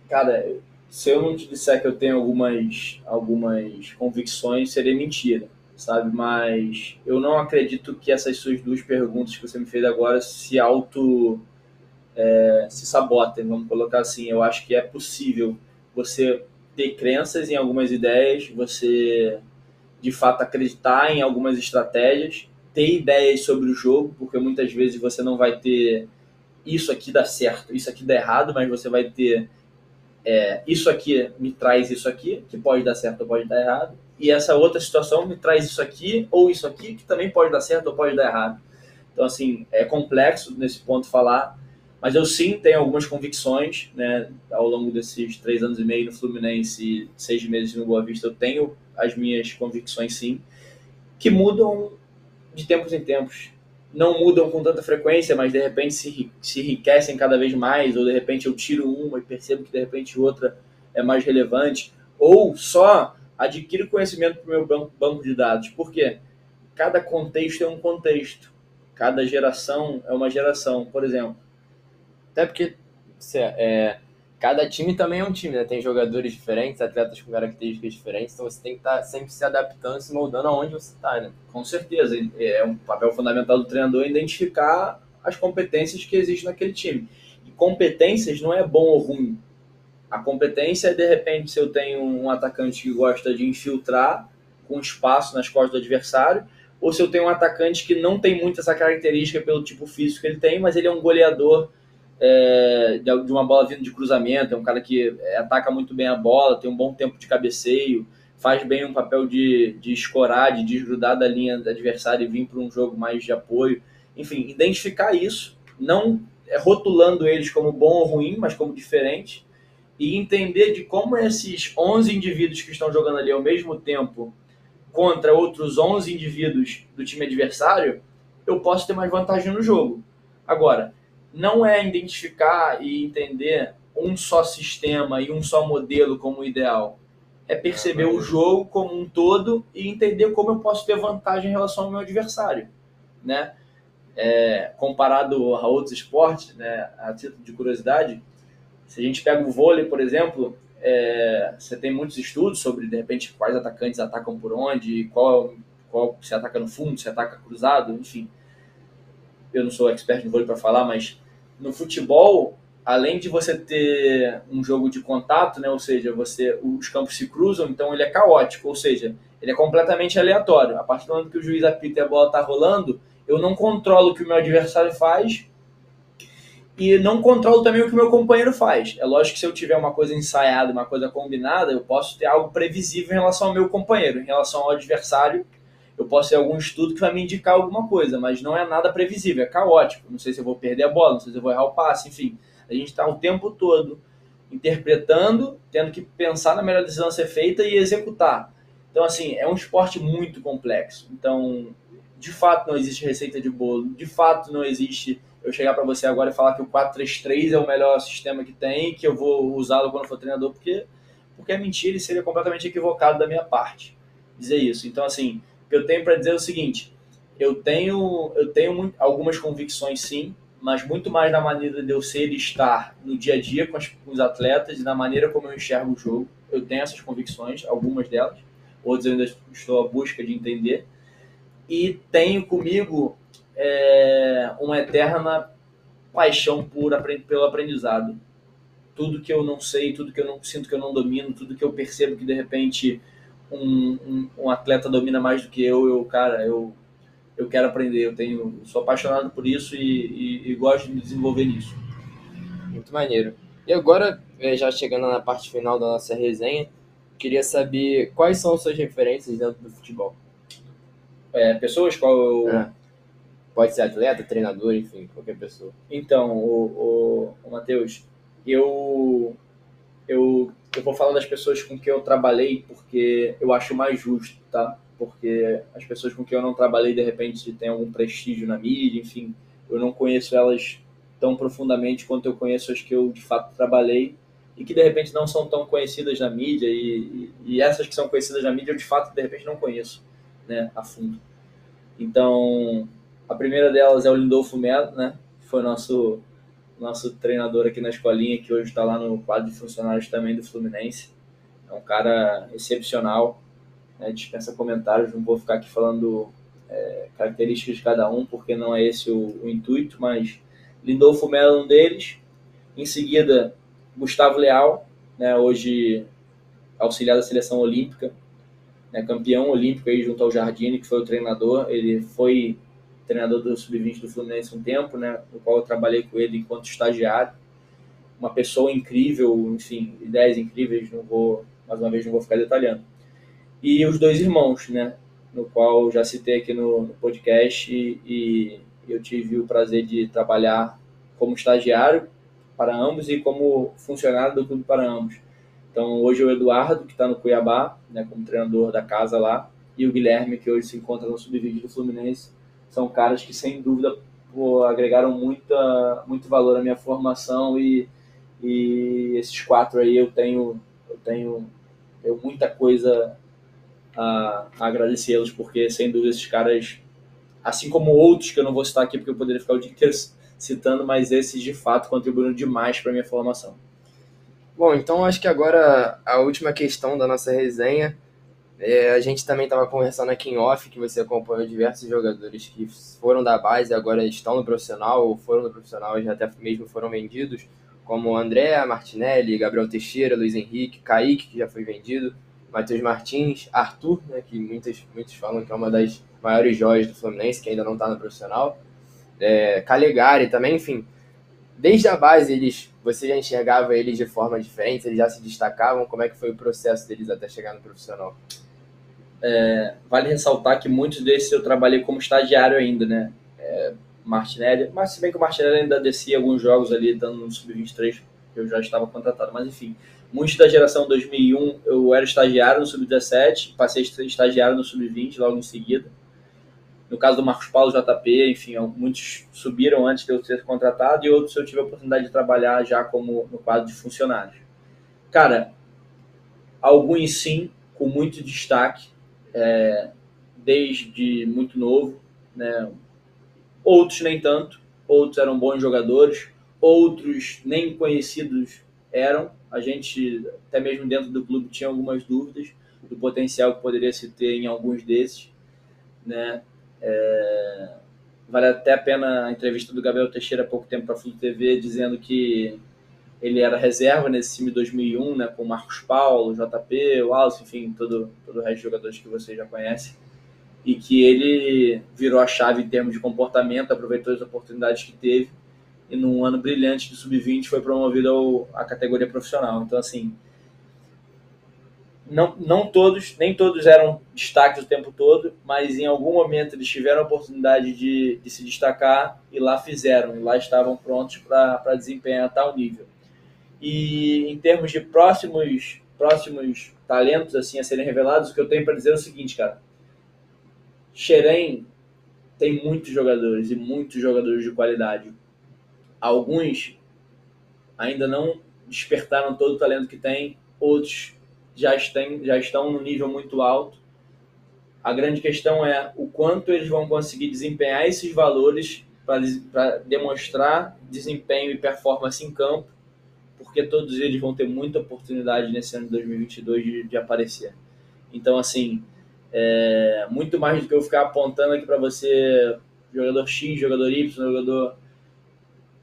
[0.07, 0.55] cara,
[0.89, 6.15] se eu não te disser que eu tenho algumas, algumas convicções, seria mentira, sabe?
[6.15, 10.57] Mas eu não acredito que essas suas duas perguntas que você me fez agora se
[10.57, 11.37] auto
[12.15, 14.29] é, se sabotem, vamos colocar assim.
[14.29, 15.57] Eu acho que é possível
[15.93, 16.45] você
[16.79, 19.39] ter crenças em algumas ideias, você
[19.99, 25.21] de fato acreditar em algumas estratégias, ter ideias sobre o jogo, porque muitas vezes você
[25.21, 26.07] não vai ter
[26.65, 29.49] isso aqui dá certo, isso aqui dá errado, mas você vai ter
[30.23, 33.97] é, isso aqui me traz isso aqui, que pode dar certo ou pode dar errado,
[34.17, 37.59] e essa outra situação me traz isso aqui ou isso aqui, que também pode dar
[37.59, 38.61] certo ou pode dar errado.
[39.11, 41.59] Então, assim, é complexo nesse ponto falar,
[42.01, 46.12] mas eu sim tenho algumas convicções, né, ao longo desses três anos e meio no
[46.12, 50.41] Fluminense seis meses no Boa Vista, eu tenho as minhas convicções sim,
[51.17, 51.93] que mudam
[52.53, 53.51] de tempos em tempos
[53.93, 58.05] não mudam com tanta frequência, mas de repente se, se enriquecem cada vez mais, ou
[58.05, 60.57] de repente eu tiro uma e percebo que de repente outra
[60.93, 65.69] é mais relevante, ou só adquiro conhecimento para o meu banco, banco de dados.
[65.69, 66.19] Por quê?
[66.75, 68.51] Cada contexto é um contexto,
[68.93, 71.35] cada geração é uma geração, por exemplo.
[72.31, 72.75] Até porque
[73.35, 73.97] é,
[74.39, 75.65] cada time também é um time, né?
[75.65, 79.43] Tem jogadores diferentes, atletas com características diferentes, então você tem que estar tá sempre se
[79.43, 81.31] adaptando, se moldando aonde você está, né?
[81.51, 82.15] Com certeza.
[82.39, 87.07] É um papel fundamental do treinador identificar as competências que existem naquele time.
[87.45, 89.37] E competências não é bom ou ruim.
[90.09, 94.27] A competência é, de repente, se eu tenho um atacante que gosta de infiltrar
[94.67, 96.45] com espaço nas costas do adversário,
[96.81, 100.21] ou se eu tenho um atacante que não tem muito essa característica pelo tipo físico
[100.21, 101.69] que ele tem, mas ele é um goleador
[102.19, 106.08] é, de uma bola vindo de cruzamento, é um cara que é, ataca muito bem
[106.08, 108.05] a bola, tem um bom tempo de cabeceio,
[108.38, 112.60] faz bem um papel de, de escorar, de desgrudar da linha adversária e vir para
[112.60, 113.82] um jogo mais de apoio.
[114.15, 119.45] Enfim, identificar isso, não é, rotulando eles como bom ou ruim, mas como diferente,
[119.97, 124.34] e entender de como esses 11 indivíduos que estão jogando ali ao mesmo tempo
[124.91, 128.01] contra outros 11 indivíduos do time adversário,
[128.47, 130.03] eu posso ter mais vantagem no jogo.
[130.47, 130.93] Agora,
[131.33, 136.99] não é identificar e entender um só sistema e um só modelo como ideal.
[137.47, 141.53] É perceber o jogo como um todo e entender como eu posso ter vantagem em
[141.53, 142.67] relação ao meu adversário,
[143.23, 143.53] né?
[144.15, 148.21] É, comparado a outros esportes, né, a título de curiosidade,
[148.85, 152.97] se a gente pega o vôlei, por exemplo, é, você tem muitos estudos sobre, de
[152.97, 155.53] repente, quais atacantes atacam por onde, qual,
[155.89, 158.27] qual se ataca no fundo, se ataca cruzado, enfim
[159.53, 161.19] eu não sou expert em vôlei para falar, mas
[161.59, 166.88] no futebol, além de você ter um jogo de contato, né, ou seja, você os
[166.89, 170.77] campos se cruzam, então ele é caótico, ou seja, ele é completamente aleatório.
[170.77, 173.55] A partir do momento que o juiz apita e a bola está rolando, eu não
[173.55, 175.45] controlo o que o meu adversário faz
[176.77, 178.95] e não controlo também o que o meu companheiro faz.
[178.99, 182.25] É lógico que se eu tiver uma coisa ensaiada, uma coisa combinada, eu posso ter
[182.25, 185.45] algo previsível em relação ao meu companheiro, em relação ao adversário
[185.99, 188.91] eu posso ter algum estudo que vai me indicar alguma coisa, mas não é nada
[188.91, 190.09] previsível, é caótico.
[190.09, 191.73] Não sei se eu vou perder a bola, não sei se eu vou errar o
[191.73, 192.38] passe, enfim.
[192.69, 193.99] A gente está o tempo todo
[194.49, 198.53] interpretando, tendo que pensar na melhor decisão a ser feita e executar.
[198.89, 201.09] Então, assim, é um esporte muito complexo.
[201.12, 201.75] Então,
[202.17, 205.21] de fato, não existe receita de bolo, de fato, não existe.
[205.43, 208.53] eu chegar para você agora e falar que o 4-3-3 é o melhor sistema que
[208.53, 210.85] tem, que eu vou usá-lo quando for treinador, porque,
[211.35, 213.99] porque é mentira e seria completamente equivocado da minha parte
[214.39, 214.88] dizer isso.
[214.88, 216.93] Então, assim, que eu tenho para dizer é o seguinte:
[217.39, 222.32] eu tenho, eu tenho algumas convicções, sim, mas muito mais na maneira de eu ser
[222.32, 225.47] e estar no dia a dia com, as, com os atletas e na maneira como
[225.47, 226.27] eu enxergo o jogo.
[226.51, 228.38] Eu tenho essas convicções, algumas delas,
[228.84, 230.86] outras eu ainda estou à busca de entender.
[231.69, 233.17] E tenho comigo
[233.55, 235.49] é, uma eterna
[236.12, 236.91] paixão por,
[237.27, 238.19] pelo aprendizado.
[238.95, 241.55] Tudo que eu não sei, tudo que eu não sinto que eu não domino, tudo
[241.55, 242.99] que eu percebo que de repente
[243.51, 246.73] um, um, um atleta domina mais do que eu, eu cara, eu
[247.39, 250.99] eu quero aprender, eu tenho, sou apaixonado por isso e, e, e, gosto de me
[250.99, 251.73] desenvolver nisso.
[252.67, 253.33] Muito maneiro.
[253.65, 256.67] E agora, é, já chegando na parte final da nossa resenha,
[257.17, 260.13] queria saber quais são suas referências dentro do futebol.
[261.31, 262.71] É, pessoas, qual é.
[263.55, 265.73] Pode ser atleta, treinador, enfim, qualquer pessoa.
[265.89, 268.05] Então, o, o, o Matheus,
[268.45, 269.35] eu,
[270.07, 274.38] eu, eu vou falar das pessoas com quem eu trabalhei porque eu acho mais justo,
[274.51, 274.77] tá?
[274.99, 278.99] porque as pessoas com quem eu não trabalhei de repente têm algum prestígio na mídia,
[278.99, 279.34] enfim,
[279.69, 280.77] eu não conheço elas
[281.19, 284.15] tão profundamente quanto eu conheço as que eu de fato trabalhei
[284.58, 288.10] e que de repente não são tão conhecidas na mídia e, e, essas que são
[288.10, 290.03] conhecidas na mídia eu de fato de repente não conheço,
[290.47, 291.17] né, a fundo.
[291.97, 292.88] Então,
[293.27, 296.19] a primeira delas é o Lindolfo Melo, né, foi nosso
[296.79, 300.43] nosso treinador aqui na escolinha que hoje está lá no quadro de funcionários também do
[300.43, 301.09] Fluminense.
[301.69, 303.41] É um cara excepcional,
[303.99, 306.29] né, dispensa comentários, não vou ficar aqui falando
[306.69, 310.39] é, características de cada um, porque não é esse o, o intuito, mas
[310.83, 312.17] Lindolfo Melo é um deles.
[312.77, 313.53] Em seguida,
[313.97, 314.87] Gustavo Leal,
[315.17, 316.05] né, hoje
[316.77, 318.13] auxiliar da seleção olímpica,
[318.91, 321.67] né, campeão olímpico aí junto ao Jardine, que foi o treinador.
[321.69, 322.57] Ele foi
[323.09, 326.69] treinador do Sub-20 do Fluminense um tempo, né, no qual eu trabalhei com ele enquanto
[326.69, 327.33] estagiário.
[328.17, 332.81] Uma pessoa incrível, enfim, ideias incríveis, não vou, mais uma vez, não vou ficar detalhando
[333.61, 334.95] e os dois irmãos, né?
[335.33, 340.07] No qual já citei aqui no, no podcast e, e, eu tive o prazer de
[340.07, 340.79] trabalhar
[341.19, 342.07] como estagiário
[342.57, 345.19] para ambos e como funcionário do clube para ambos.
[345.71, 349.85] Então hoje o Eduardo, que está no Cuiabá, né, como treinador da casa lá, e
[349.85, 352.31] o Guilherme, que hoje se encontra no sub-20 do Fluminense,
[352.69, 353.95] são caras que sem dúvida
[354.34, 357.88] pô, agregaram muita, muito valor à minha formação e,
[358.41, 361.49] e esses quatro aí eu tenho, eu tenho,
[362.01, 363.17] tenho muita coisa
[363.95, 366.79] a, a agradecê-los, porque sem dúvida esses caras,
[367.43, 369.71] assim como outros que eu não vou citar aqui porque eu poderia ficar o dia
[369.71, 369.93] inteiro
[370.38, 373.55] citando, mas esses de fato contribuíram demais para minha formação.
[374.58, 377.97] Bom, então acho que agora a última questão da nossa resenha.
[378.59, 382.67] É, a gente também estava conversando aqui em off que você acompanhou diversos jogadores que
[382.99, 386.29] foram da base e agora estão no profissional ou foram no profissional e já até
[386.39, 387.47] mesmo foram vendidos,
[387.85, 392.13] como André Martinelli, Gabriel Teixeira, Luiz Henrique, Kaique, que já foi vendido,
[392.51, 396.93] Matheus Martins, Arthur, né, que muitos, muitos falam que é uma das maiores joias do
[396.93, 398.59] Fluminense, que ainda não está no profissional.
[399.19, 400.85] É, Calegari também, enfim.
[401.57, 405.85] Desde a base, eles, você já enxergava eles de forma diferente, eles já se destacavam.
[405.85, 408.17] Como é que foi o processo deles até chegar no profissional?
[409.21, 413.12] É, vale ressaltar que muitos desses eu trabalhei como estagiário ainda, né?
[413.38, 413.73] É,
[414.05, 418.01] Martinelli, mas se bem que o Martinelli ainda descia alguns jogos ali, dando no Sub-23,
[418.36, 419.75] eu já estava contratado, mas enfim.
[420.12, 425.41] Muitos da geração 2001, eu era estagiário no Sub-17, passei estagiário no Sub-20 logo em
[425.43, 425.91] seguida.
[426.89, 431.10] No caso do Marcos Paulo, JP, enfim, muitos subiram antes de eu ser contratado e
[431.12, 434.38] outros eu tive a oportunidade de trabalhar já como no quadro de funcionários.
[435.12, 435.53] Cara,
[436.60, 438.89] alguns sim, com muito destaque,
[439.33, 439.91] é,
[440.37, 441.99] desde muito novo,
[442.35, 442.71] né?
[443.63, 448.61] outros nem tanto, outros eram bons jogadores, outros nem conhecidos
[448.91, 452.51] eram, a gente, até mesmo dentro do clube, tinha algumas dúvidas
[452.89, 455.31] do potencial que poderia se ter em alguns desses.
[456.05, 456.41] Né?
[456.81, 457.69] É,
[458.27, 461.11] vale até a pena a entrevista do Gabriel Teixeira há pouco tempo para a Flu
[461.11, 462.59] TV, dizendo que
[463.21, 468.39] ele era reserva nesse time 2001, né, com Marcos Paulo, JP, Wallace, enfim, todo, todo
[468.39, 469.93] o resto de jogadores que vocês já conhecem,
[470.65, 475.29] e que ele virou a chave em termos de comportamento, aproveitou as oportunidades que teve
[475.89, 479.63] e num ano brilhante de sub-20 foi promovido ao, à categoria profissional.
[479.63, 480.13] Então, assim,
[482.10, 486.67] não, não todos, nem todos eram destaques o tempo todo, mas em algum momento eles
[486.67, 491.75] tiveram a oportunidade de, de se destacar e lá fizeram, e lá estavam prontos para
[491.75, 492.85] desempenhar tal nível.
[493.62, 498.65] E em termos de próximos, próximos talentos assim a serem revelados, o que eu tenho
[498.65, 499.62] para dizer é o seguinte, cara.
[500.93, 501.65] Xerém
[502.37, 505.13] tem muitos jogadores e muitos jogadores de qualidade
[505.99, 506.77] alguns
[507.77, 511.15] ainda não despertaram todo o talento que têm, outros
[511.55, 513.77] já, estão, já estão no nível muito alto.
[514.83, 521.51] A grande questão é o quanto eles vão conseguir desempenhar esses valores para demonstrar desempenho
[521.51, 522.67] e performance em campo,
[523.40, 527.56] porque todos eles vão ter muita oportunidade nesse ano de 2022 de, de aparecer.
[528.13, 528.83] Então, assim,
[529.31, 532.58] é, muito mais do que eu ficar apontando aqui para você,
[532.94, 534.75] jogador X, jogador Y, jogador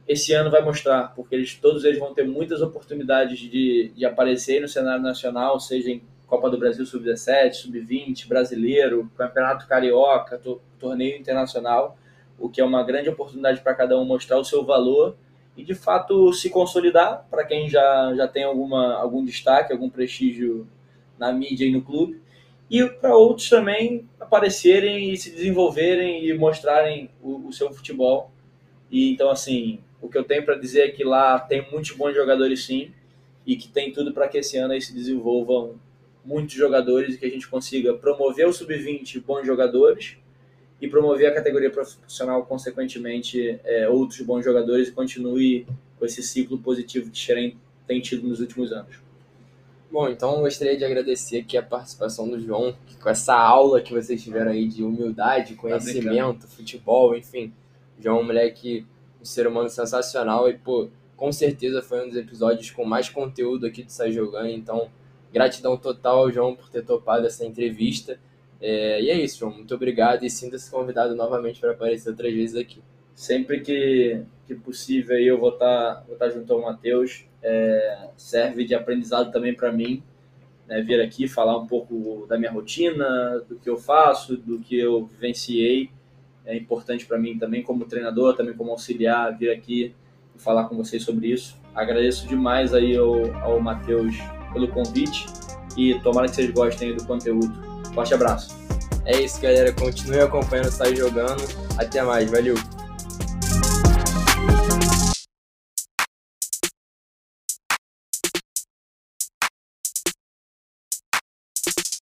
[0.06, 4.60] esse ano vai mostrar, porque eles, todos eles vão ter muitas oportunidades de, de aparecer
[4.60, 11.18] no cenário nacional, seja em Copa do Brasil Sub-17, Sub-20, Brasileiro, Campeonato Carioca, to, torneio
[11.18, 11.98] internacional,
[12.38, 15.16] o que é uma grande oportunidade para cada um mostrar o seu valor
[15.56, 20.66] e de fato se consolidar para quem já, já tem alguma, algum destaque, algum prestígio
[21.18, 22.20] na mídia e no clube,
[22.70, 28.30] e para outros também aparecerem e se desenvolverem e mostrarem o, o seu futebol.
[28.90, 32.12] E então, assim, o que eu tenho para dizer é que lá tem muitos bons
[32.12, 32.92] jogadores sim,
[33.46, 35.76] e que tem tudo para que esse ano aí se desenvolvam
[36.24, 40.18] muitos jogadores e que a gente consiga promover o sub-20 bons jogadores
[40.80, 45.66] e promover a categoria profissional, consequentemente, é, outros bons jogadores e continue
[45.98, 47.56] com esse ciclo positivo que Xerém
[47.86, 48.96] tem tido nos últimos anos.
[49.90, 54.22] Bom, então gostaria de agradecer aqui a participação do João, com essa aula que vocês
[54.22, 57.52] tiveram aí de humildade, tá conhecimento, tá futebol, enfim.
[57.98, 58.84] O João é um moleque
[59.22, 63.82] ser humano sensacional e, pô, com certeza foi um dos episódios com mais conteúdo aqui
[63.82, 64.48] do Sai Jogando.
[64.48, 64.88] Então,
[65.32, 68.18] gratidão total ao João por ter topado essa entrevista.
[68.60, 69.52] É, e é isso, João.
[69.52, 72.80] Muito obrigado e sinta-se convidado novamente para aparecer outras vezes aqui.
[73.14, 77.24] Sempre que, que possível eu vou estar, tá, vou estar tá junto ao Matheus.
[77.42, 80.02] É, serve de aprendizado também para mim.
[80.66, 84.76] Né, vir aqui falar um pouco da minha rotina, do que eu faço, do que
[84.76, 85.90] eu vivenciei
[86.46, 89.92] é importante para mim também como treinador, também como auxiliar, vir aqui
[90.34, 91.60] e falar com vocês sobre isso.
[91.74, 94.14] Agradeço demais aí ao, ao Matheus
[94.52, 95.26] pelo convite
[95.76, 97.75] e tomara que vocês gostem do conteúdo.
[97.96, 98.54] Forte abraço.
[99.06, 99.72] É isso, galera.
[99.72, 101.42] Continue acompanhando o Sai Jogando.
[101.78, 102.30] Até mais.
[102.30, 102.54] Valeu!